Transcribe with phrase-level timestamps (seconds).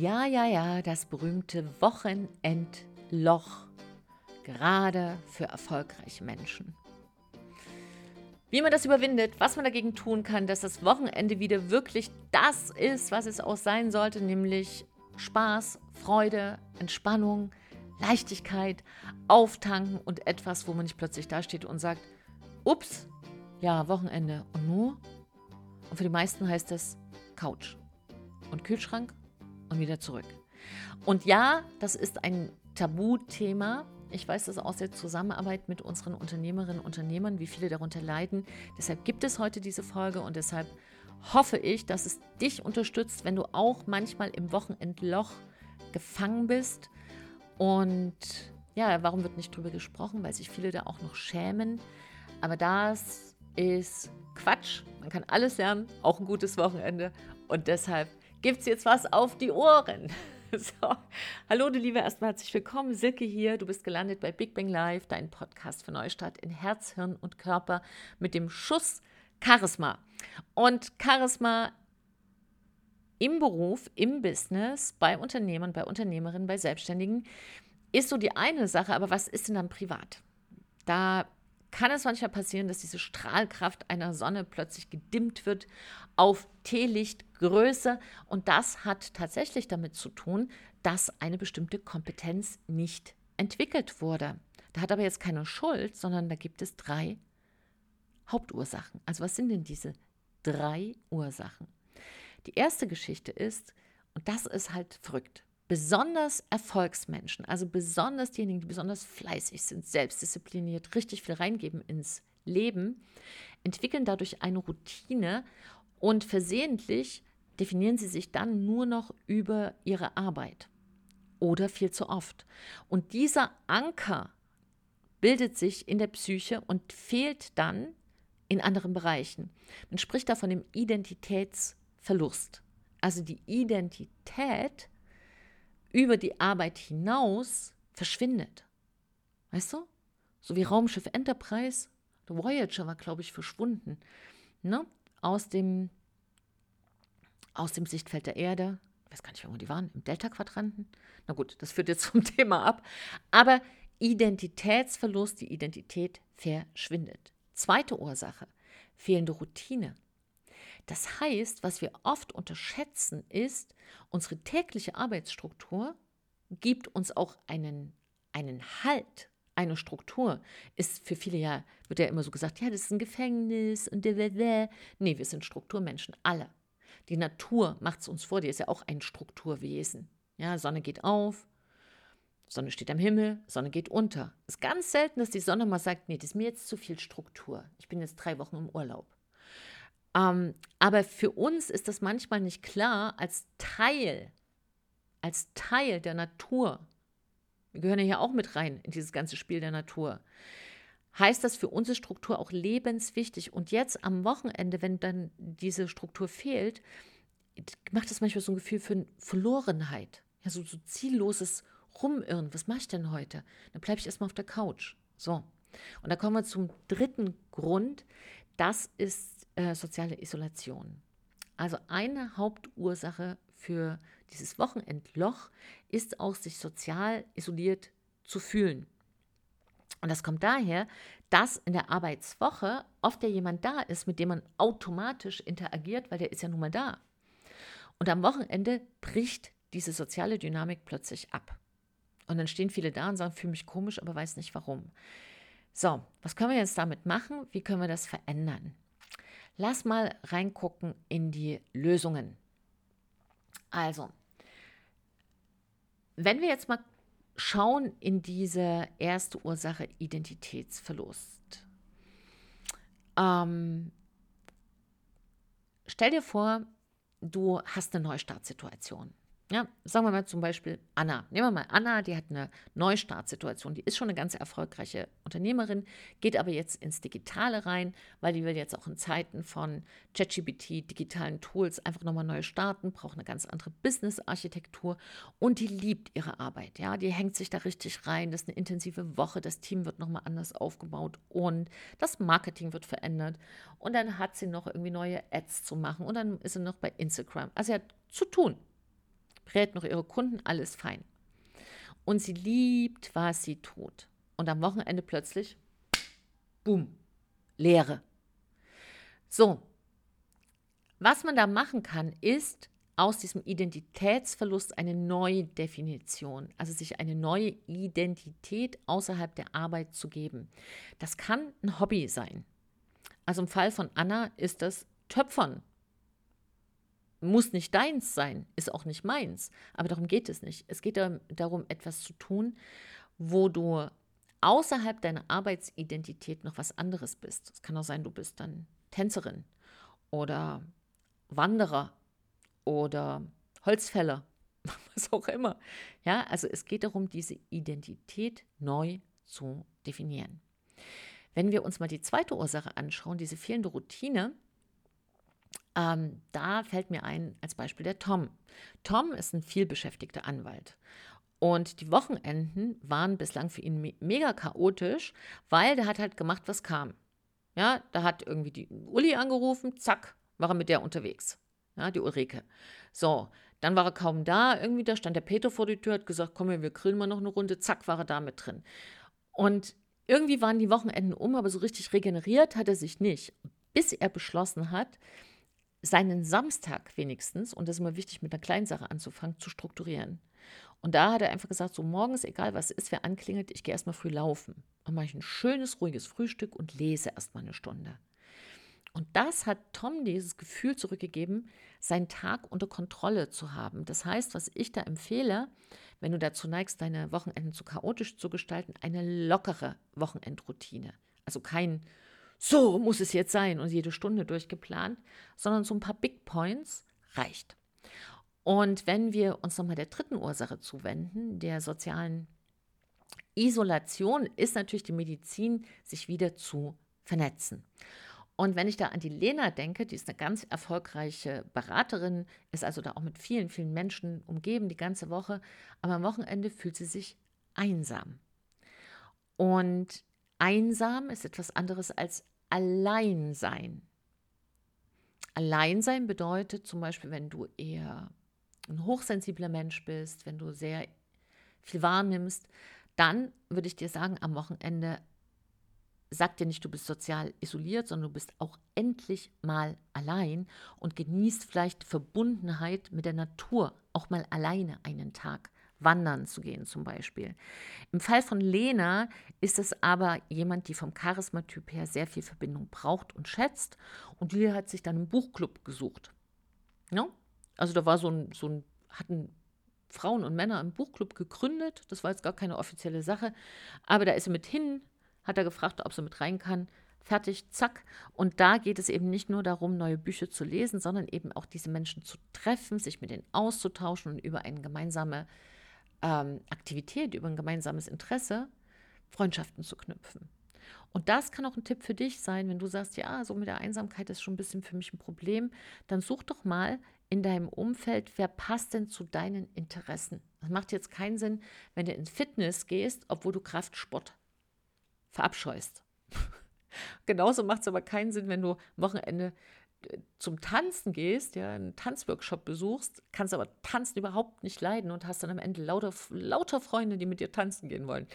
[0.00, 3.66] Ja, ja, ja, das berühmte Wochenendloch,
[4.42, 6.74] gerade für erfolgreiche Menschen.
[8.50, 12.70] Wie man das überwindet, was man dagegen tun kann, dass das Wochenende wieder wirklich das
[12.70, 14.84] ist, was es auch sein sollte, nämlich
[15.16, 17.52] Spaß, Freude, Entspannung,
[18.00, 18.82] Leichtigkeit,
[19.28, 22.00] Auftanken und etwas, wo man nicht plötzlich dasteht und sagt,
[22.64, 23.06] ups,
[23.60, 24.96] ja, Wochenende und nur.
[25.90, 26.98] Und für die meisten heißt das
[27.36, 27.76] Couch
[28.50, 29.14] und Kühlschrank
[29.74, 30.24] und wieder zurück.
[31.04, 33.84] Und ja, das ist ein Tabuthema.
[34.10, 38.46] Ich weiß das aus der Zusammenarbeit mit unseren Unternehmerinnen und Unternehmern, wie viele darunter leiden.
[38.78, 40.66] Deshalb gibt es heute diese Folge und deshalb
[41.32, 45.30] hoffe ich, dass es dich unterstützt, wenn du auch manchmal im Wochenendloch
[45.92, 46.90] gefangen bist.
[47.58, 48.14] Und
[48.74, 50.22] ja, warum wird nicht drüber gesprochen?
[50.22, 51.80] Weil sich viele da auch noch schämen.
[52.40, 54.82] Aber das ist Quatsch.
[55.00, 57.12] Man kann alles lernen, auch ein gutes Wochenende.
[57.48, 58.08] Und deshalb
[58.44, 60.12] gibt es jetzt was auf die Ohren.
[60.52, 60.94] So.
[61.50, 62.94] Hallo, du Liebe, erstmal herzlich willkommen.
[62.94, 63.58] Silke hier.
[63.58, 67.38] Du bist gelandet bei Big Bang Live, dein Podcast für Neustart in Herz, Hirn und
[67.38, 67.82] Körper
[68.20, 69.02] mit dem Schuss
[69.42, 69.98] Charisma.
[70.52, 71.72] Und Charisma
[73.18, 77.24] im Beruf, im Business, bei Unternehmern, bei Unternehmerinnen, bei Selbstständigen
[77.90, 80.22] ist so die eine Sache, aber was ist denn dann privat?
[80.84, 81.26] Da
[81.72, 85.66] kann es manchmal passieren, dass diese Strahlkraft einer Sonne plötzlich gedimmt wird
[86.14, 86.46] auf
[87.44, 87.98] Teelichtgröße.
[88.26, 90.50] Und das hat tatsächlich damit zu tun,
[90.82, 94.38] dass eine bestimmte Kompetenz nicht entwickelt wurde.
[94.72, 97.18] Da hat aber jetzt keine Schuld, sondern da gibt es drei
[98.28, 99.00] Hauptursachen.
[99.06, 99.92] Also was sind denn diese
[100.42, 101.66] drei Ursachen?
[102.46, 103.72] Die erste Geschichte ist,
[104.14, 110.94] und das ist halt verrückt, besonders Erfolgsmenschen, also besonders diejenigen, die besonders fleißig sind, selbstdiszipliniert,
[110.94, 113.02] richtig viel reingeben ins Leben,
[113.62, 115.44] entwickeln dadurch eine Routine
[115.98, 117.22] und versehentlich
[117.60, 120.68] definieren sie sich dann nur noch über ihre Arbeit
[121.38, 122.46] oder viel zu oft.
[122.88, 124.32] Und dieser Anker
[125.20, 127.94] bildet sich in der Psyche und fehlt dann
[128.48, 129.50] in anderen Bereichen.
[129.90, 132.62] Man spricht da von dem Identitätsverlust.
[133.00, 134.88] Also die Identität
[135.92, 138.64] über die Arbeit hinaus verschwindet.
[139.50, 139.86] Weißt du?
[140.40, 141.88] So wie Raumschiff Enterprise.
[142.28, 143.98] Der Voyager war, glaube ich, verschwunden.
[144.62, 144.84] Ne?
[145.20, 145.90] Aus, dem,
[147.54, 148.78] aus dem Sichtfeld der Erde.
[149.06, 149.90] Ich weiß gar nicht, wo die waren.
[149.94, 150.88] Im Delta-Quadranten.
[151.26, 152.82] Na gut, das führt jetzt zum Thema ab.
[153.30, 153.60] Aber
[153.98, 157.32] Identitätsverlust, die Identität verschwindet.
[157.54, 158.48] Zweite Ursache,
[158.96, 159.94] fehlende Routine.
[160.86, 163.74] Das heißt, was wir oft unterschätzen, ist,
[164.10, 165.94] unsere tägliche Arbeitsstruktur
[166.60, 167.92] gibt uns auch einen,
[168.32, 170.42] einen Halt, eine Struktur.
[170.76, 174.04] Ist für viele ja, wird ja immer so gesagt, ja, das ist ein Gefängnis und
[174.04, 176.50] der, Nee, wir sind Strukturmenschen, alle.
[177.08, 180.08] Die Natur macht es uns vor, die ist ja auch ein Strukturwesen.
[180.36, 181.46] Ja, Sonne geht auf,
[182.48, 184.32] Sonne steht am Himmel, Sonne geht unter.
[184.46, 186.76] Es ist ganz selten, dass die Sonne mal sagt, nee, das ist mir jetzt zu
[186.76, 187.64] viel Struktur.
[187.78, 189.06] Ich bin jetzt drei Wochen im Urlaub.
[190.14, 194.30] Ähm, aber für uns ist das manchmal nicht klar als Teil,
[195.20, 196.86] als Teil der Natur.
[197.72, 200.20] Wir gehören ja hier auch mit rein in dieses ganze Spiel der Natur.
[201.18, 203.52] Heißt das für unsere Struktur auch lebenswichtig.
[203.52, 206.82] Und jetzt am Wochenende, wenn dann diese Struktur fehlt,
[207.92, 210.22] macht das manchmal so ein Gefühl für Verlorenheit.
[210.42, 211.62] Ja, so, so zielloses
[212.02, 212.52] Rumirren.
[212.52, 213.44] Was mache ich denn heute?
[213.72, 214.96] Dann bleibe ich erstmal auf der Couch.
[215.16, 215.44] So.
[216.02, 218.04] Und da kommen wir zum dritten Grund.
[218.56, 221.00] Das ist äh, soziale Isolation.
[221.56, 224.00] Also eine Hauptursache für
[224.32, 225.50] dieses Wochenendloch
[225.88, 227.90] ist auch, sich sozial isoliert
[228.24, 228.86] zu fühlen.
[230.04, 230.86] Und das kommt daher,
[231.30, 236.18] dass in der Arbeitswoche oft ja jemand da ist, mit dem man automatisch interagiert, weil
[236.18, 236.98] der ist ja nun mal da.
[237.98, 241.58] Und am Wochenende bricht diese soziale Dynamik plötzlich ab.
[242.26, 244.92] Und dann stehen viele da und sagen, fühle mich komisch, aber weiß nicht warum.
[245.72, 247.46] So, was können wir jetzt damit machen?
[247.52, 248.74] Wie können wir das verändern?
[249.56, 252.36] Lass mal reingucken in die Lösungen.
[253.70, 254.10] Also,
[256.16, 256.80] wenn wir jetzt mal
[257.36, 261.64] schauen in diese erste Ursache Identitätsverlust.
[263.16, 263.92] Ähm,
[265.86, 266.62] stell dir vor,
[267.20, 269.12] du hast eine Neustartsituation.
[269.52, 271.26] Ja, sagen wir mal zum Beispiel Anna.
[271.28, 273.74] Nehmen wir mal Anna, die hat eine Neustartsituation.
[273.74, 275.84] Die ist schon eine ganz erfolgreiche Unternehmerin,
[276.22, 279.82] geht aber jetzt ins Digitale rein, weil die will jetzt auch in Zeiten von
[280.14, 284.96] ChatGPT, digitalen Tools einfach nochmal neu starten, braucht eine ganz andere Business-Architektur
[285.38, 286.78] und die liebt ihre Arbeit.
[286.78, 288.30] Ja, die hängt sich da richtig rein.
[288.30, 289.42] Das ist eine intensive Woche.
[289.42, 291.68] Das Team wird nochmal anders aufgebaut und
[291.98, 293.38] das Marketing wird verändert.
[293.78, 296.76] Und dann hat sie noch irgendwie neue Ads zu machen und dann ist sie noch
[296.76, 297.50] bei Instagram.
[297.54, 298.56] Also sie hat zu tun.
[299.44, 301.04] Berät noch ihre Kunden, alles fein.
[302.04, 304.08] Und sie liebt, was sie tut.
[304.36, 305.56] Und am Wochenende plötzlich,
[306.64, 306.94] boom,
[307.56, 308.02] Leere.
[309.28, 309.62] So,
[310.98, 317.14] was man da machen kann, ist aus diesem Identitätsverlust eine neue Definition, also sich eine
[317.14, 320.48] neue Identität außerhalb der Arbeit zu geben.
[320.98, 322.44] Das kann ein Hobby sein.
[323.26, 325.62] Also im Fall von Anna ist das Töpfern.
[327.24, 330.64] Muss nicht deins sein, ist auch nicht meins, aber darum geht es nicht.
[330.68, 332.56] Es geht darum, etwas zu tun,
[333.18, 333.88] wo du
[334.40, 337.50] außerhalb deiner Arbeitsidentität noch was anderes bist.
[337.50, 339.44] Es kann auch sein, du bist dann Tänzerin
[340.10, 340.62] oder
[341.28, 341.92] Wanderer
[342.64, 343.22] oder
[343.64, 344.24] Holzfäller,
[344.94, 345.58] was auch immer.
[346.04, 350.40] Ja, also es geht darum, diese Identität neu zu definieren.
[351.34, 354.32] Wenn wir uns mal die zweite Ursache anschauen, diese fehlende Routine,
[355.74, 358.30] ähm, da fällt mir ein als Beispiel der Tom.
[358.82, 360.76] Tom ist ein vielbeschäftigter Anwalt.
[361.38, 365.12] Und die Wochenenden waren bislang für ihn me mega chaotisch,
[365.50, 366.94] weil der hat halt gemacht, was kam.
[367.56, 371.38] Ja, da hat irgendwie die Uli angerufen, zack, war er mit der unterwegs.
[371.76, 372.44] Ja, die Ulrike.
[372.92, 373.28] So,
[373.60, 376.34] dann war er kaum da, irgendwie, da stand der Peter vor die Tür, hat gesagt,
[376.34, 378.62] komm, wir grillen mal noch eine Runde, zack, war er da mit drin.
[379.32, 379.74] Und
[380.06, 383.32] irgendwie waren die Wochenenden um, aber so richtig regeneriert hat er sich nicht,
[383.72, 384.98] bis er beschlossen hat,
[385.84, 390.20] seinen Samstag wenigstens, und das ist immer wichtig, mit einer kleinen Sache anzufangen, zu strukturieren.
[390.80, 393.72] Und da hat er einfach gesagt, so morgens, egal was ist, wer anklingelt, ich gehe
[393.72, 394.62] erstmal früh laufen.
[394.84, 397.98] Dann mache ich ein schönes, ruhiges Frühstück und lese erstmal eine Stunde.
[398.92, 401.48] Und das hat Tom dieses Gefühl zurückgegeben,
[401.80, 403.84] seinen Tag unter Kontrolle zu haben.
[403.84, 405.48] Das heißt, was ich da empfehle,
[406.00, 410.94] wenn du dazu neigst, deine Wochenenden zu chaotisch zu gestalten, eine lockere Wochenendroutine.
[411.24, 411.80] Also kein
[412.38, 414.98] so muss es jetzt sein und jede Stunde durchgeplant,
[415.36, 416.84] sondern so ein paar Big Points
[417.14, 417.56] reicht.
[418.42, 422.26] Und wenn wir uns nochmal der dritten Ursache zuwenden, der sozialen
[423.34, 427.64] Isolation, ist natürlich die Medizin, sich wieder zu vernetzen.
[428.36, 432.64] Und wenn ich da an die Lena denke, die ist eine ganz erfolgreiche Beraterin, ist
[432.64, 435.40] also da auch mit vielen, vielen Menschen umgeben die ganze Woche,
[435.82, 437.16] aber am Wochenende fühlt sie sich
[437.54, 438.18] einsam.
[439.36, 440.02] Und
[440.38, 443.82] einsam ist etwas anderes als Alleinsein.
[445.34, 448.10] Alleinsein bedeutet zum Beispiel, wenn du eher
[448.68, 450.86] ein hochsensibler Mensch bist, wenn du sehr
[451.62, 452.46] viel wahrnimmst,
[452.96, 455.00] dann würde ich dir sagen, am Wochenende
[456.14, 460.46] sag dir nicht, du bist sozial isoliert, sondern du bist auch endlich mal allein
[460.78, 465.50] und genießt vielleicht Verbundenheit mit der Natur, auch mal alleine einen Tag
[465.84, 467.34] wandern zu gehen zum Beispiel.
[467.92, 469.08] Im Fall von Lena
[469.40, 473.76] ist es aber jemand, die vom Charismatyp her sehr viel Verbindung braucht und schätzt
[474.18, 476.12] und die hat sich dann einen Buchclub gesucht.
[476.90, 477.06] Ja?
[477.56, 479.34] Also da war so ein, so ein hatten
[479.88, 483.32] Frauen und Männer einen Buchclub gegründet, das war jetzt gar keine offizielle Sache,
[483.86, 484.82] aber da ist sie mit hin,
[485.22, 486.68] hat er gefragt, ob sie mit rein kann.
[487.04, 487.84] Fertig, zack.
[488.14, 491.44] Und da geht es eben nicht nur darum, neue Bücher zu lesen, sondern eben auch
[491.44, 495.26] diese Menschen zu treffen, sich mit denen auszutauschen und über eine gemeinsame
[496.04, 498.48] ähm, Aktivität, über ein gemeinsames Interesse
[499.08, 500.28] Freundschaften zu knüpfen.
[500.92, 503.48] Und das kann auch ein Tipp für dich sein, wenn du sagst, ja, so mit
[503.48, 505.50] der Einsamkeit ist schon ein bisschen für mich ein Problem,
[505.88, 506.78] dann such doch mal
[507.08, 510.22] in deinem Umfeld, wer passt denn zu deinen Interessen.
[510.40, 511.40] Das macht jetzt keinen Sinn,
[511.74, 514.14] wenn du ins Fitness gehst, obwohl du Kraftsport
[515.10, 515.82] verabscheust.
[517.06, 519.32] Genauso macht es aber keinen Sinn, wenn du am Wochenende
[520.18, 525.22] zum Tanzen gehst, ja, einen Tanzworkshop besuchst, kannst aber Tanzen überhaupt nicht leiden und hast
[525.22, 528.06] dann am Ende lauter, lauter Freunde, die mit dir tanzen gehen wollen.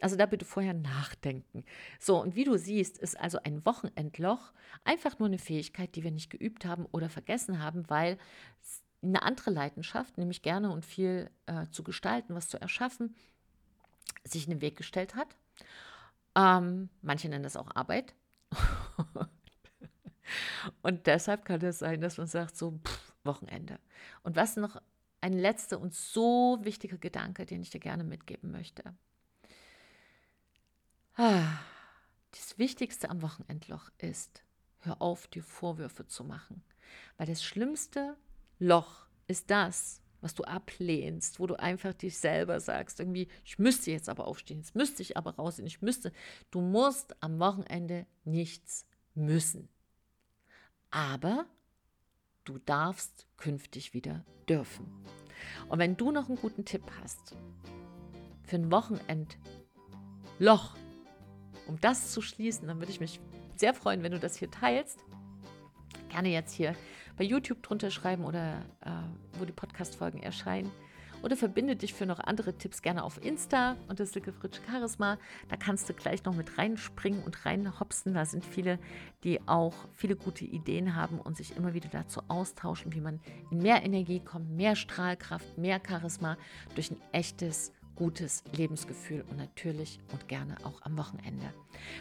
[0.00, 1.64] Also da bitte vorher nachdenken.
[1.98, 4.52] So, und wie du siehst, ist also ein Wochenendloch
[4.84, 8.18] einfach nur eine Fähigkeit, die wir nicht geübt haben oder vergessen haben, weil
[9.02, 13.14] eine andere Leidenschaft, nämlich gerne und viel äh, zu gestalten, was zu erschaffen,
[14.24, 15.28] sich in den Weg gestellt hat.
[16.34, 18.14] Ähm, manche nennen das auch Arbeit.
[20.82, 23.78] und deshalb kann es sein, dass man sagt, so pff, Wochenende.
[24.22, 24.80] Und was noch
[25.20, 28.94] ein letzter und so wichtiger Gedanke, den ich dir gerne mitgeben möchte.
[31.16, 31.58] Ah,
[32.30, 34.44] das Wichtigste am Wochenendloch ist,
[34.80, 36.62] hör auf, dir Vorwürfe zu machen.
[37.16, 38.16] Weil das schlimmste
[38.58, 43.90] Loch ist das, was du ablehnst, wo du einfach dich selber sagst, irgendwie, ich müsste
[43.90, 46.12] jetzt aber aufstehen, jetzt müsste ich aber rausgehen, ich müsste.
[46.50, 49.68] Du musst am Wochenende nichts müssen.
[50.90, 51.46] Aber
[52.44, 54.86] du darfst künftig wieder dürfen.
[55.68, 57.36] Und wenn du noch einen guten Tipp hast
[58.44, 59.36] für ein Wochenendloch,
[61.66, 63.20] um das zu schließen, dann würde ich mich
[63.56, 64.98] sehr freuen, wenn du das hier teilst.
[66.08, 66.74] Gerne jetzt hier
[67.16, 68.90] bei YouTube drunter schreiben oder äh,
[69.38, 70.70] wo die Podcast-Folgen erscheinen.
[71.22, 75.18] Oder verbinde dich für noch andere Tipps gerne auf Insta unter Silke Fritsch Charisma.
[75.48, 78.14] Da kannst du gleich noch mit reinspringen und reinhopsen.
[78.14, 78.78] Da sind viele,
[79.24, 83.20] die auch viele gute Ideen haben und sich immer wieder dazu austauschen, wie man
[83.50, 86.36] in mehr Energie kommt, mehr Strahlkraft, mehr Charisma
[86.74, 91.52] durch ein echtes gutes Lebensgefühl und natürlich und gerne auch am Wochenende.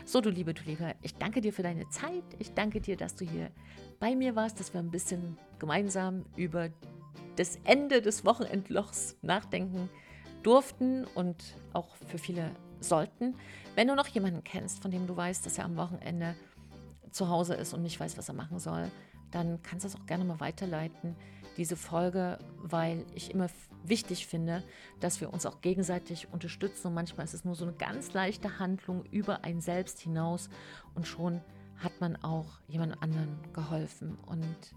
[0.03, 2.24] So, du Liebe, du Lieber, ich danke dir für deine Zeit.
[2.38, 3.50] Ich danke dir, dass du hier
[4.00, 6.69] bei mir warst, dass wir ein bisschen gemeinsam über
[7.36, 9.89] das Ende des Wochenendlochs nachdenken
[10.44, 13.36] durften und auch für viele sollten.
[13.75, 16.36] Wenn du noch jemanden kennst, von dem du weißt, dass er am Wochenende
[17.12, 18.92] zu Hause ist und nicht weiß, was er machen soll,
[19.32, 21.15] dann kannst du es auch gerne mal weiterleiten,
[21.58, 23.48] diese Folge, weil ich immer
[23.84, 24.63] wichtig finde,
[25.00, 26.88] dass wir uns auch gegenseitig unterstützen.
[26.88, 30.50] Und manchmal ist es nur so eine ganz leichte Handlung über ein Selbst hinaus
[30.94, 31.42] und schon
[31.77, 34.18] hat man auch jemand anderen geholfen.
[34.25, 34.75] Und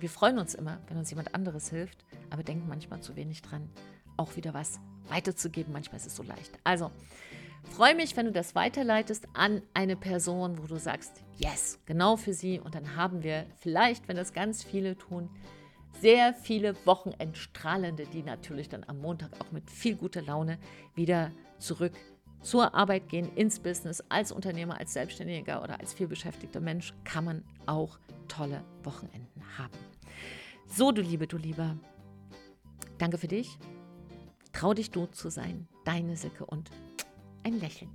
[0.00, 3.68] wir freuen uns immer, wenn uns jemand anderes hilft, aber denken manchmal zu wenig dran,
[4.16, 5.72] auch wieder was weiterzugeben.
[5.72, 6.58] Manchmal ist es so leicht.
[6.64, 6.90] Also,
[7.64, 12.34] freue mich, wenn du das weiterleitest an eine Person, wo du sagst, yes, genau für
[12.34, 12.60] sie.
[12.60, 15.28] Und dann haben wir vielleicht, wenn das ganz viele tun,
[16.00, 20.58] sehr viele Wochenendstrahlende, die natürlich dann am Montag auch mit viel guter Laune
[20.94, 21.92] wieder zurück
[22.40, 27.44] zur Arbeit gehen, ins Business, als Unternehmer, als Selbstständiger oder als vielbeschäftigter Mensch kann man
[27.66, 29.78] auch tolle Wochenenden haben.
[30.66, 31.76] So, du Liebe, du Lieber,
[32.98, 33.58] danke für dich.
[34.52, 35.68] Trau dich, du zu sein.
[35.84, 36.70] Deine Silke und
[37.44, 37.90] ein Lächeln.